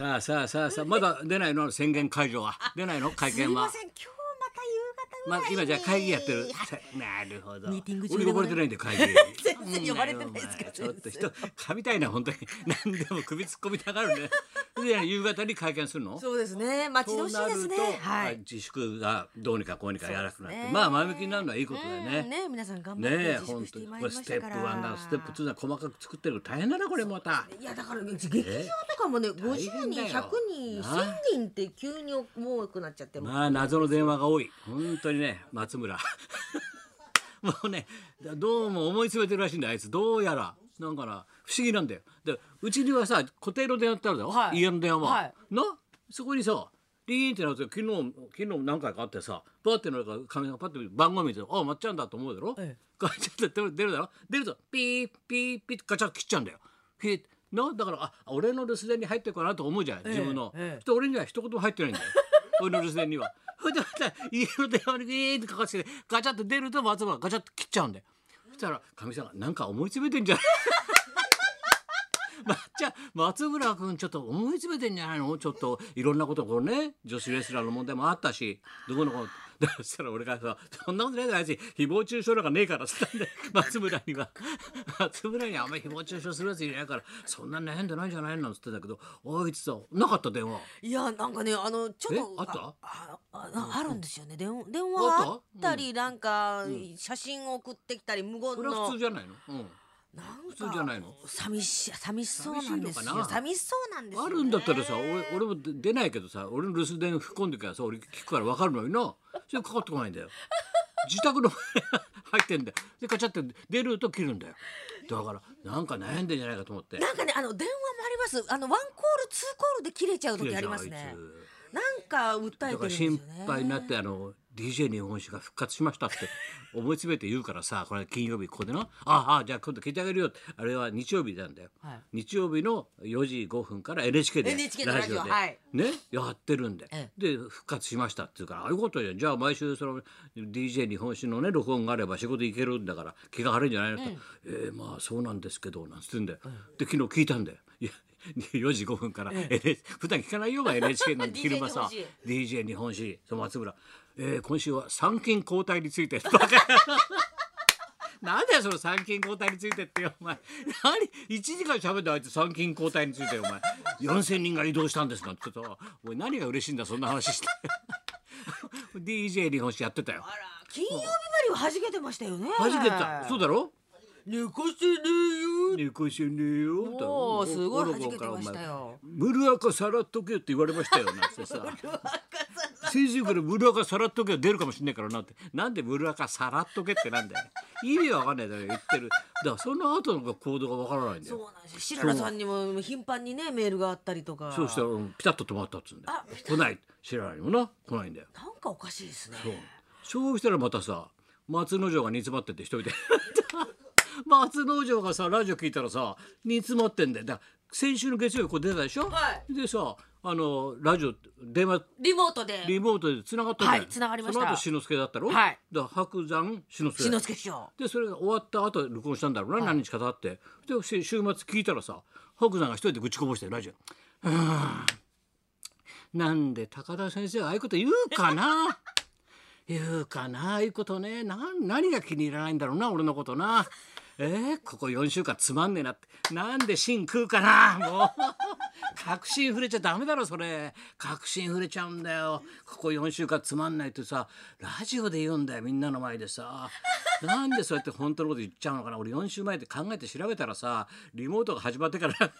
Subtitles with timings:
[0.00, 1.70] さあさあさあさあまだ出ないの？
[1.70, 2.58] 宣言解除は。
[2.74, 3.12] 出ないの？
[3.12, 3.82] 会すい見はません。
[3.82, 4.23] 今日
[5.26, 6.48] まあ今じゃあ会議やってる。
[6.98, 7.68] なるほど。
[7.70, 9.02] ミーティング中俺で呼ばれてないんで会議。
[9.42, 12.36] 全然呼ばれてないですかうんちょっと人噛みたいな本当に。
[12.84, 14.30] 何でも首突っ込みたがるね。
[14.84, 16.18] で夕方に会見するの？
[16.20, 16.88] そうですね。
[16.88, 17.76] 待ち遠しいですね。
[18.00, 18.38] はい。
[18.38, 22.04] 自粛がどうにかこうにかやらなくなって、まあ前向きになるのはいいことだようん。
[22.06, 22.22] ね。
[22.24, 27.46] ね皆さん頑張って自粛して本当にまいりましこれステップたから1だステップ2だ細かく作ってる大変だなこれまた。
[27.58, 28.42] いやだから劇場
[28.90, 30.08] とかもね50人大変だよ。
[30.08, 33.30] 100人な1000人って急に多くなっちゃっても。
[33.30, 34.50] まあ謎の電話が多い。
[34.66, 35.98] 本当にね松村。
[37.42, 37.86] もうね
[38.36, 39.90] どうも思い詰めてるらしいんだあいつ。
[39.90, 40.54] どうやら。
[40.78, 42.00] なんかな不思議なんだよ。
[42.24, 44.58] でうちにはさ固定の電話ってあるだろ、はい。
[44.58, 45.22] 家の電話、は。
[45.22, 45.34] い。
[45.50, 45.62] な
[46.10, 46.68] そこにさ
[47.06, 52.84] リーンってなって昨日昨日何回かあってさパッてなんかカメラパッて番号見てああまっちゃんだと思うだろ、ええ。
[52.98, 54.10] ガチャって出るだろ？
[54.30, 56.58] 出るとピーピーピーってガチャ切っちゃうんだよ。
[56.98, 60.52] ピーなだからあ俺の留守電に入ってるかなと思うじゃん自分の。
[60.56, 60.64] ええ。
[60.76, 62.06] ええで俺には一言も入ってないんだよ
[62.64, 63.32] 俺の留守電には。
[63.60, 68.02] それでまた家の電話にビーってかかってきてガチャって出ると松村がガチャって切っちゃうんで。
[68.52, 70.44] そしたらかみさんがなんか思い詰めてんじゃない
[72.46, 75.38] まっちゃあ松村君ちょっと思い詰めてんじゃないの？
[75.38, 79.26] ちょっといろんなことこうね女子レスラーの問題もあったしどこのこ
[79.66, 83.28] でそしたら俺がさ「そんなことないだろあいつ誹謗中傷なんかねえから」っつったんで？
[83.52, 84.30] 松村には。
[84.98, 88.50] 松村にあんまり誹謗中傷するやついないからそんな悩んでないんじゃないの？
[88.50, 90.60] っつってたけどあいつさなかった電話。
[90.82, 92.36] いやなんかねあのちょっとえ？
[92.38, 92.52] あった？
[92.52, 94.36] ああああるんですよね。
[94.36, 96.64] 電話電話があったりなんか
[96.96, 99.70] 写真送ってきたたり無言それはの普通じゃないの、うん、
[100.16, 101.14] なん普通じゃないの？
[101.26, 103.24] 寂し寂しそうなんですよ。
[103.24, 109.14] 寂しそうなんですよ、ね、あるんだったらさ俺俺も出出ないけどさ俺の留守電吹っ込んでからさ俺聞くから分かるのにな
[109.48, 110.28] それかかってこないんだよ。
[111.08, 111.58] 自宅の入
[112.42, 112.74] ってんだよ。
[113.00, 114.54] でカチャって出ると切るんだよ。
[115.08, 116.98] だからなんか悩んでんじゃないかと思って。
[116.98, 118.52] なんかねあの電話もあります。
[118.52, 121.14] あのワンコールツーコールで切れちゃう時ありますね。
[121.72, 126.16] なんか訴えてだるんですよから心ね配になってあの DJ 日本酒が復活しましたって
[126.74, 132.02] 思い詰めて言うからさこれ金曜日ここでな「ああじゃあ今度聞いてあげるよ」あれは日曜日なんだよ、はい。
[132.12, 134.52] 日曜日の4時5分から NHK で
[134.86, 135.58] ラジオで、はい。
[135.72, 139.18] ねやってるんで、えで復活しましたって言うから「ああいうことじゃん。
[139.18, 140.02] じゃあ毎週その
[140.36, 144.50] DJ 日本酒のね録音があれば仕事行けるんだから気が晴れんじゃないの?」って「え。
[144.70, 146.38] ーまあそうなんですけど」なんつってんだよ、
[146.78, 147.58] で昨日聞いたんだよ。
[147.80, 147.90] いや
[148.54, 151.90] 4時5分から、NH 普段聞かないようが NHK の昼間さ。
[152.24, 153.74] DJ 日本史松村、
[154.16, 156.20] えー、今週は参勤交代について。
[158.22, 160.38] なんだよその参勤交代についてってよお前。
[160.82, 163.52] 何？1時間喋ってあいつ参勤交代についてお前。
[164.00, 167.46] 4,000人が移動したんですなんて言ってたおい何が嬉しいんだそんな話して。
[168.96, 170.24] DJ 日本史やってたよ。
[170.24, 170.36] あら
[170.70, 171.02] 金曜日ま
[171.58, 172.48] では弾けてましたよね。
[172.50, 173.26] はじけた。
[173.28, 173.72] そうだろ？
[174.26, 175.76] 寝かせねえよ。
[175.76, 176.82] 寝かせねえよ。
[176.82, 178.98] おーすごいお弾けてましたよ。
[179.02, 181.62] ムルアカさらっとけよって言われましたよなんてさ
[182.94, 185.34] 先生からムルアカさらっとけよ出るかもしんないからなって。
[185.52, 187.46] なんでムルアカさらっとけってなんだよ。
[187.82, 189.08] 意味わかんないだろ言ってる。
[189.08, 191.80] だからその後の行動がわからないんだそうよなんですよ。
[191.80, 194.52] 白良さんにも頻繁にねメールがあったりとか。
[194.52, 194.68] そう。
[194.68, 195.12] したらうん。
[195.18, 196.18] ピタッと止まったっつうんだよ。
[196.20, 196.78] あ来ない。
[197.02, 198.26] 知らないもんな来ないんだよ。
[198.32, 199.38] なんかおかしいですね。
[199.42, 199.54] そう。
[200.04, 201.08] そうしたらまたさ
[201.48, 202.92] 松之丞が煮詰まってて一人で
[204.26, 207.26] 松之丞がさラジオ聞いたらさ煮詰まってんだよ。
[207.26, 209.52] だから先週の月曜日これ出たでしょ、はい。
[209.52, 211.82] でさあのラジオ電話。
[211.98, 212.62] リモートで。
[212.68, 213.80] リモートで繋がったんだよ。
[213.82, 214.40] はい繋がりました。
[214.40, 215.28] その後志の輔だったろ？
[215.28, 215.58] はい。
[215.72, 217.68] だ白山志の輔志の輔師匠。
[217.76, 220.38] でそれが終わった後録音したんだろうな、何日か経って。
[220.72, 222.00] でし週末聞いたらさ
[222.36, 223.72] 白山が一人で愚痴こぼしてるラジオ。
[224.28, 224.86] うーん。
[226.14, 228.78] なんで高田先生はああいうこと言うかな？
[229.66, 231.24] 言うかなああいうことね。
[231.24, 233.66] なん何が気に入らないんだろうな俺のことな
[234.18, 236.06] えー、ここ4週間つまんねえなって。
[236.32, 237.78] なんで芯食うかな。
[237.78, 238.10] もう。
[239.04, 240.72] 確信触れちゃダメだろそれ。
[240.96, 242.42] 確信触れちゃうんだよ。
[242.64, 246.70] ここ4週間つまんないってさラジオで言うんだよみんなの前でさ。
[247.22, 248.98] なんでそうやって本当のこと言っちゃうのかな。
[248.98, 252.14] 俺4週前で考えて調べたらさリモートが始まってから。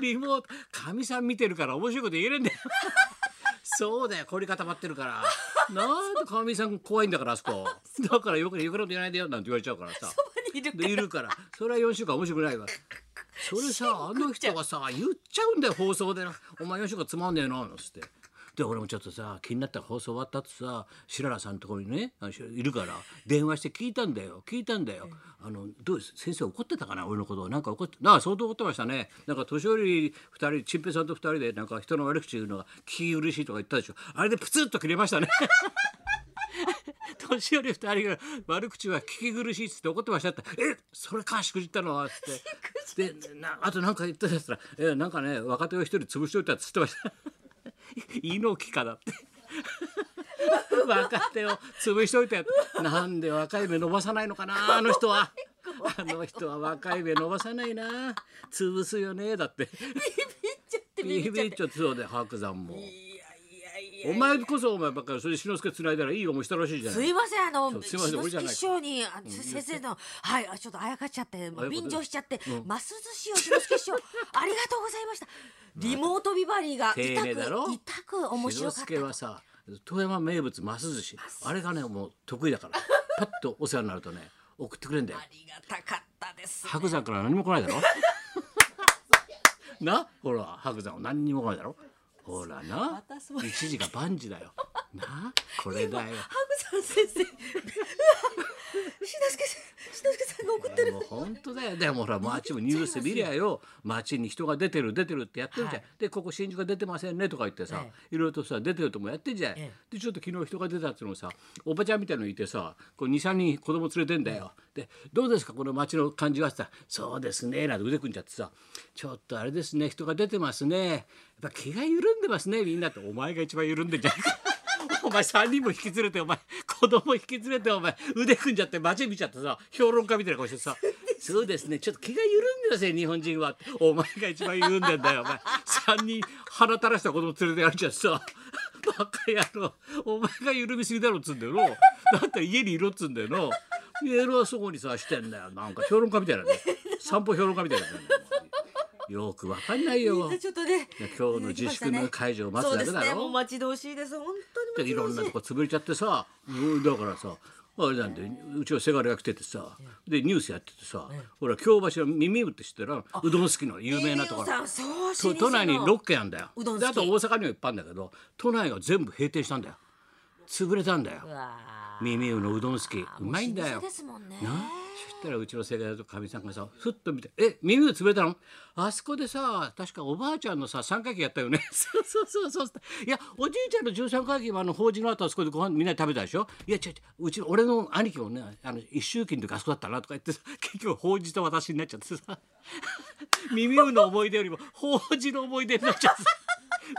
[0.00, 2.56] リモートかみさん見てるから面白いこと言えるんだよ。
[3.62, 5.24] そうだよ凝り固まってるから。
[5.70, 7.66] なんでかみさん怖いんだからあそこ。
[8.10, 10.12] だからよく余計なこと言わないでよなんて言われちゃうからさ。
[10.52, 11.30] いるでいるから。
[11.56, 12.66] それは4週間面白くないわ。
[13.48, 18.00] それさあの人がさ言っちゃうんだよ放送でな「お前4週間つまんねえな」なんつって。
[18.56, 22.12] で俺もちょっとさ気になったら放送終わったってさ白良さんのところにね
[22.52, 22.94] いるから
[23.26, 24.42] 電話して聞いたんだよ。
[24.46, 25.08] 聞いたんだよ。
[25.40, 26.12] あのどうです？
[26.16, 27.06] 先生怒ってたかな？
[27.06, 27.42] 俺のこと。
[27.42, 29.10] をなんか怒ってなあ相当怒ってましたね。
[29.26, 30.14] なんか年寄り2
[30.56, 33.94] 人チンペイさんと2人でなんか人の悪口言うのが聞き嬉しいとか言ったでしょ。
[34.14, 35.28] あれでプツッと切れましたね。
[37.28, 41.94] 年寄り二人が悪口は聞き苦しいっつって怒ってましたって「えそれかしくじったの？
[41.94, 47.12] は」っつってでなあと何か言ったやつら「えなんかね若手を一人潰しといた」っつってました
[48.22, 49.12] 猪木かだって。
[50.86, 51.50] 若手を
[51.80, 52.44] 潰しといて
[52.82, 55.32] なんで若い目伸ばさないのかなあの人は。
[55.96, 58.14] あの人は若い目伸ばさないな。
[58.52, 59.68] 潰すよねだって。
[61.02, 62.76] ビビっちゃってそうで白山も。
[62.76, 67.00] いやいやいやお前こそお前ばっかりそれ志の輔つないだらいい思いしたらしいじゃない。
[67.00, 68.48] すいませんあのすいません篠俺じゃない。
[68.48, 72.94] 介師匠にあ先生のはいあちょっとあやかっちゃって便乗しちゃってます
[73.24, 75.26] 寿司を篠介師匠ありがとうございました
[75.76, 79.42] リモートビバリーが丁痛く痛く面白かった輔はさ
[79.84, 81.16] 富山名物ます寿司。
[81.44, 82.78] あれがねもう得意だから。
[83.18, 84.28] パッとお世話になるとね
[84.58, 85.18] 送ってくれんだよ。
[85.20, 87.80] ありがたかったです白山から何も来ないだろ？
[89.80, 90.06] な？
[90.22, 91.76] ほら白山は何にも来ないだろ？
[92.24, 92.76] ほらな？
[92.92, 94.52] またそう一時が万事だよ
[94.94, 95.32] な？
[95.62, 96.04] これだよ。
[96.04, 96.14] ハグ
[96.58, 97.22] さん先生。
[97.22, 97.30] うわ
[99.04, 100.92] 篠介さん篠介さんが送ってる。
[100.92, 101.76] もう本当だよ。
[101.76, 103.60] でもほらもうあっちもニュース見りゃよ。
[103.82, 105.84] 街に人が出てる出てるってやってるじゃん、はい。
[105.98, 111.28] でここ新宿が出てませんねとか言ってさ、えいろいろとさ出てるともやってんじゃん、えでちょっと昨日人が出たっていうのもさ
[111.64, 118.50] おばちゃんみたいのいてさ23人子供連れてんだよ、でどうですかこの街の感じはさそうですねなんて腕組んじゃってさ
[118.94, 120.88] ちょっとあれですね人が出てますね。
[120.88, 121.04] やっ
[121.42, 124.38] ぱ気が緩んでますねみんなってお前が一番緩んでんじゃないか
[125.04, 126.38] お前3人も引き連れてお前
[126.80, 130.76] 子供引き連れてお前腕組んじゃって街見ちゃってさ評論家みたいな顔してさ
[131.20, 131.78] 「そうですね。
[131.78, 135.40] ちょっと気が緩んでますよ日本人は」ってお前が一番緩んでんだよお前。
[135.86, 136.20] 3人
[136.50, 138.20] 鼻垂らした子供連れてやるじゃんさ。
[138.86, 139.72] バカ野郎。
[140.04, 141.60] お前が緩みすぎだろっつうんだよの。
[141.62, 141.76] だ
[142.18, 143.50] ったら家にいろっつうんだよの。
[144.06, 145.50] 偉そうにさしてんだよ。
[145.50, 146.60] なんか評論家みたいなね。
[147.00, 147.92] 散歩評論家みたいなね
[149.08, 150.30] よくわかんないよ。
[150.38, 150.88] ちょっとね。
[150.98, 153.06] 今日の自粛の解除を待つだけだろ。
[153.06, 153.14] ね。
[153.14, 154.18] もう待ち遠しいです。
[154.18, 154.26] 本
[154.76, 157.36] 当にでいろんなとこ潰れちゃってさ、うんだからさ
[157.76, 158.22] あれなんで
[158.56, 159.76] うちのせがれが来ててさ。
[160.06, 161.08] でニュースやっててさ、
[161.40, 164.66] ほら京橋の耳打って知ってるうどん好きの有名なところ。
[164.66, 166.50] そうと都内に6軒あんだよ。
[166.56, 169.74] あと大阪にもいっぱいあるんだけど都内が全部閉店したんだよ。
[170.46, 171.22] 潰れたんだよ。
[172.02, 172.98] 耳うのうどん好き。
[172.98, 173.76] うまいんだよ。
[173.76, 174.38] 老舗ですもんね。
[174.42, 178.36] なそしたらうちのせがれとかみさんがさふっと見て「え耳が潰れたの
[178.76, 183.04] あそこでさ確かおばあちゃんのさ三回忌やったよね」 そうそうそうそう。
[183.04, 186.94] いやおじいちゃんの十三回忌はあの法事の後あそこでご飯みんなで食べたでしょいや違う違う。
[187.26, 192.38] うちの俺の兄貴もねあの一周忌の時あそこだったなとか言ってさ結局法事と私になっちゃってさ。
[193.52, 196.43] 耳うの思い出よりも法事の思い出になっちゃってさ。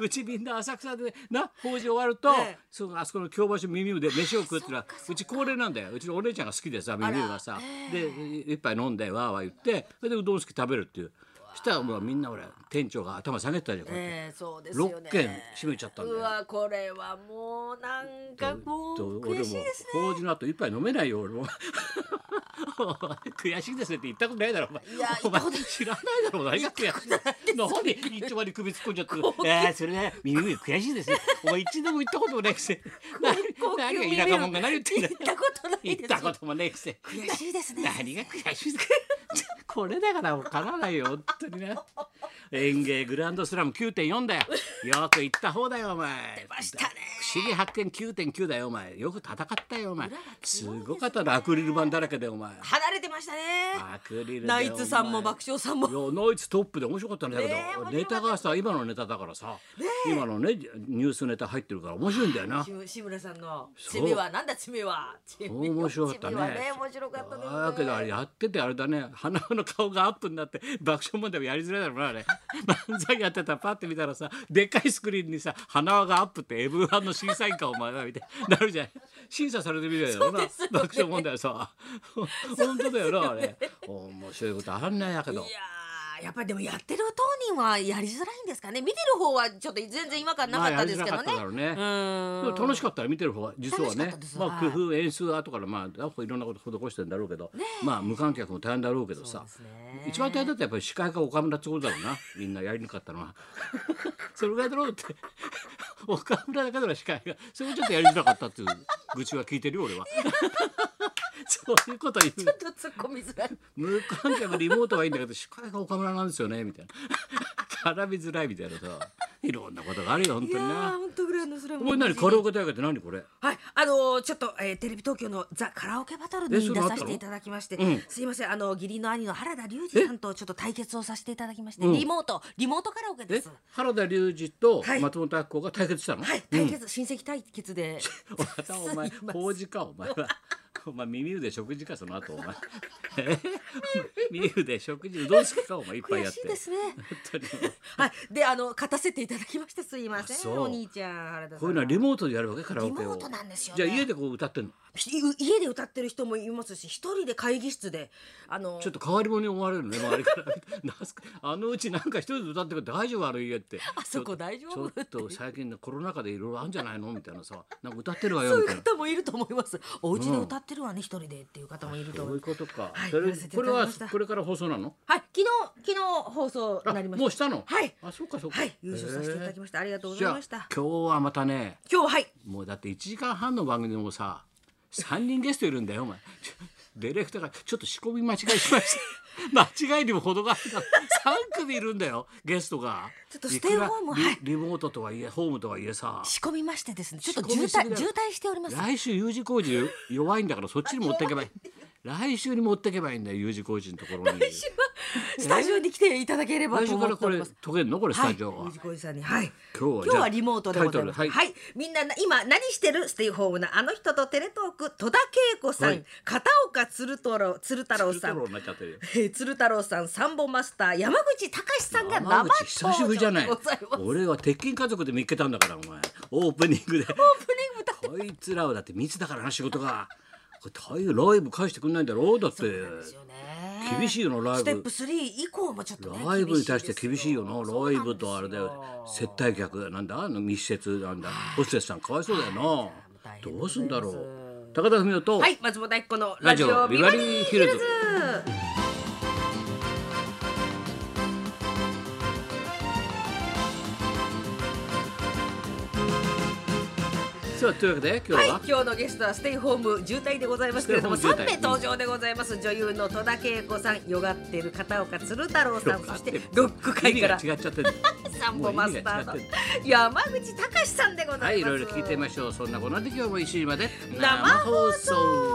[0.02, 2.58] うちみんな浅草でな法事終わると、ええ。
[2.72, 5.90] そうあそこの京橋耳うで飯を食うってのはうち恒例なんだよ。
[5.92, 7.60] うちのお姉ちゃんが好きでさ耳うがさ、
[7.92, 8.08] で
[8.48, 11.12] 一杯飲んでわーわー言ってそれでうどん好き食べるっていう。
[11.35, 14.92] そしたらもうみんな俺店長が頭下げてたじゃん、ええそうですよね。
[14.94, 16.18] 六軒閉めちゃったんだよ。
[16.18, 19.90] うわこれはもうなんかもう悔しいですね。
[19.94, 21.46] 法事の後一杯飲めないよ俺も。
[23.38, 24.84] 悔しいですねって言ったことないだろお前。
[24.96, 27.18] いやお前知らないだろ何が悔しいな
[27.80, 31.18] んで一丁まで首突っ込んじゃってえー、それね耳耳悔しいですね。
[31.44, 32.81] お前一度も言ったこともないくせ。
[33.22, 35.16] 何が田舎者が何言ってんだよ。
[35.19, 35.98] 言ったことないです。
[35.98, 36.98] 言ったこともないくせ。
[37.04, 37.84] 悔しいですね。
[37.84, 38.94] 何が悔しいですか？
[39.75, 41.06] これだから分からないよ。
[41.07, 41.75] 本当にね。
[42.52, 44.42] 園芸グランドスラム9.4だよ。
[44.86, 46.36] よく言った方だよお前。
[46.38, 46.96] 出ましたね。
[47.34, 48.98] 不思議発見9.9だよお前。
[48.98, 50.10] よく戦ったよお前。
[50.44, 52.56] すごかったなアクリル板だらけでお前。
[52.62, 53.74] 離れてましたね。
[53.76, 55.88] アクリルでナイツさんも爆笑さんも。
[55.90, 59.58] いやナイツトップで面白かったんだけど、ネタがさ今のネタだからさ、
[60.06, 60.54] 今のね
[60.88, 62.64] ニュースネタ入ってるから面白いんだよな。
[62.64, 64.02] 志志村さんの「そう。
[64.02, 66.36] チミはなんだチミは」チミ面白かったね。
[66.36, 69.10] 面白かったねだけどあれやっててあれだね。
[69.14, 72.25] 花の顔がアップになって爆笑問題もやりづらいだろうなあれ
[72.88, 78.88] 漫才やってたらパッて見たらさでっかいスクリーンにさ花輪がアップって M1 の審査員かお前はみたいになるじゃん。
[79.30, 80.13] 審査されてみるよな。
[80.13, 80.62] そうです。
[80.62, 81.72] よね爆笑問題さ。
[82.58, 83.56] 本当だよなあれ。
[83.88, 85.42] 面白いことあんないやけど。
[85.42, 85.85] いやー
[86.25, 88.82] やっぱりでもやってる当人はやりづらいんですかね。
[88.82, 91.75] 見てる方はちょっと全然違和感なかったですけどね、
[92.58, 94.72] 楽しかったら見てる方は実はねまあはい。
[94.72, 97.51] 工夫演出後からまあいろんなこと施してんだろうけど、
[97.84, 100.03] まあ無観客も大変だろうけどさね。
[100.08, 102.17] 一番大変だったらやっぱり司会が岡村ってことだろうな。
[102.38, 103.36] みんなやりにくかったのは。
[104.34, 105.03] それぐらいだろうって。
[106.08, 107.36] 岡村だけだろ司会が。
[107.53, 108.67] それもちょっとやりづらかったっていう
[109.15, 110.05] 愚痴は聞いてるよ俺は
[111.48, 113.58] そういうこと言うちょっと突っ込みづらい。
[113.75, 116.94] 無観客リモートはいいんだけど司会が岡村なんですよねみたいな。
[117.96, 118.88] 絡みづらいみたいなさ
[119.44, 120.90] いろんなことがあるよ本当にな。
[120.98, 123.24] 本当グランドスラムこれ何カラオケ大会って何これ？
[123.42, 128.04] はい、あのーちょっと、えーテレビ東京のザカラオケバトルえに出させていただきまして、うん。
[128.08, 133.42] すいませんあの義理の兄の原田龍二さんとちょっと対決をさせていただきまして、リモートリモートカラオケでえ？
[133.42, 133.52] す。
[133.74, 135.00] 原田龍二とはい。
[135.02, 138.00] 松本明子が対決したの、はい、対決、親戚対決で。
[138.36, 140.28] ま たお前法事かお前は
[140.88, 142.48] お前耳で食事かその後お前。
[143.18, 143.39] え
[144.32, 146.39] 耳で食事うどん好きかお前いっぱいやって。
[146.42, 146.77] 悔しいですね。
[147.98, 149.84] はい、で、あの、勝たせていただきました。
[149.84, 151.50] すいません、お兄ちゃん、原。
[151.60, 153.00] こういうのはリモートでやるわけカラオケを。
[153.00, 153.84] リモートなんですよね。
[153.84, 154.72] じゃあ家でこう歌ってんの？
[154.96, 158.12] ひ家で歌ってる人もいますし、一人で会議室で。
[158.48, 160.46] あのちょっと変わり者に思われるね周りから。
[161.42, 163.80] あのうちなんか一人で歌ってるから大丈夫ある家って。
[163.96, 164.89] あそこ大丈夫？
[164.92, 167.12] ちょっと最近のコロナ禍でいろいろあるんじゃないの？
[167.12, 167.65] みたいなさ。
[167.82, 168.92] なんか歌ってるわよそういみたいうな。
[168.92, 169.82] 方もいると思います。
[170.01, 172.60] お家で歌ってるわね、一人でっていう方もいるとそういう思います。
[172.60, 174.94] ことか、はいそれこれはこれから放送なの？
[175.08, 175.46] はい、昨日、
[175.84, 177.22] 昨日放送になりました。
[177.22, 177.63] もうしたの？
[177.65, 177.96] はい。
[178.03, 179.79] あそうかそうかはい、優勝させていただきました。
[179.79, 180.67] ありがとうございました。
[180.75, 182.27] 今日はまたね今日ははい。
[182.46, 184.44] もうだって1時間半の番組でもさ
[184.91, 186.17] 3人ゲストいるんだよお前
[186.96, 189.02] ディレクターがちょっと仕込み間違いしました。
[189.86, 190.80] 間違いにも程があるか。
[190.80, 190.86] ら
[191.56, 193.10] 3組いるんだよゲストが。
[193.30, 196.22] ちょっとステイホームリリモートとはいえホームとはいえさ。
[196.24, 198.75] 仕込みましてですね、ちょっと渋滞渋滞しております。
[198.78, 201.50] 来週 U 字工事弱いんだからそっちに持ってけばいい
[202.06, 204.40] 来週に持ってけばいいんだよ U 字工事のところに。
[205.40, 207.56] スタジオに来ていただければ来と週からこれ思っております。
[207.62, 208.00] 解けんの？
[208.00, 209.52] これスタジオは、はい、藤子さんに、はい。
[209.76, 211.18] 今日はじゃあ今日はリモートでございます。
[211.18, 213.10] タイトルはい、みんなな今何してる？
[213.10, 214.92] ステイホームなあの人とテレトーク。
[214.96, 215.18] 戸田
[215.56, 216.06] 恵子さん、はい。
[216.24, 218.38] 片岡鶴太郎鶴太郎さん。
[218.38, 218.98] になっちゃってるよ。
[219.02, 223.48] えー鶴太郎さんサンボマスター山口隆さんが生山登口久しぶりじゃない。
[223.48, 224.04] 場でございます。
[224.04, 226.00] 俺は鉄筋家族で見っけたんだからお前。
[226.30, 227.06] オープニングで。
[227.06, 230.08] オープニング歌ってこいつらはだって密だからな仕事が
[230.65, 232.39] これ大変ライブ返してくんないんだろう？
[232.39, 232.63] だって。
[234.00, 234.72] 厳しいよなライブ。
[234.72, 235.05] ステップ3
[235.43, 237.43] 以降もちょっとねライブに対して厳しいよ。
[237.43, 239.05] なライブとあれだよ。
[239.05, 240.19] 接待客なんだ？
[240.22, 241.29] あの密接なんだ。
[241.55, 242.62] ホステスさんかわいそうだよな。
[242.62, 243.79] 大変でどございます。
[243.79, 244.74] うすんだろう？
[244.74, 247.79] 高田文夫と、はい松本明子のラジオオビバリーヒルズ
[257.56, 258.44] さあというわけで今は？
[258.44, 261.62] い日は、今日のゲストはステイホーム渋滞でございますけれども3ステイホーム渋滞。
[261.62, 266.04] 名登場でございます、女優の戸田恵子さんよがっている片岡鶴太郎さん。
[266.04, 267.94] そしてロック界から違っちゃってる
[268.40, 269.36] サンボマスターの。
[269.86, 271.52] 山口隆さんでございます。
[271.52, 272.54] はいいろいろ聞いてみましょう。
[272.54, 275.55] そんなこんなで今日も1時まで生放送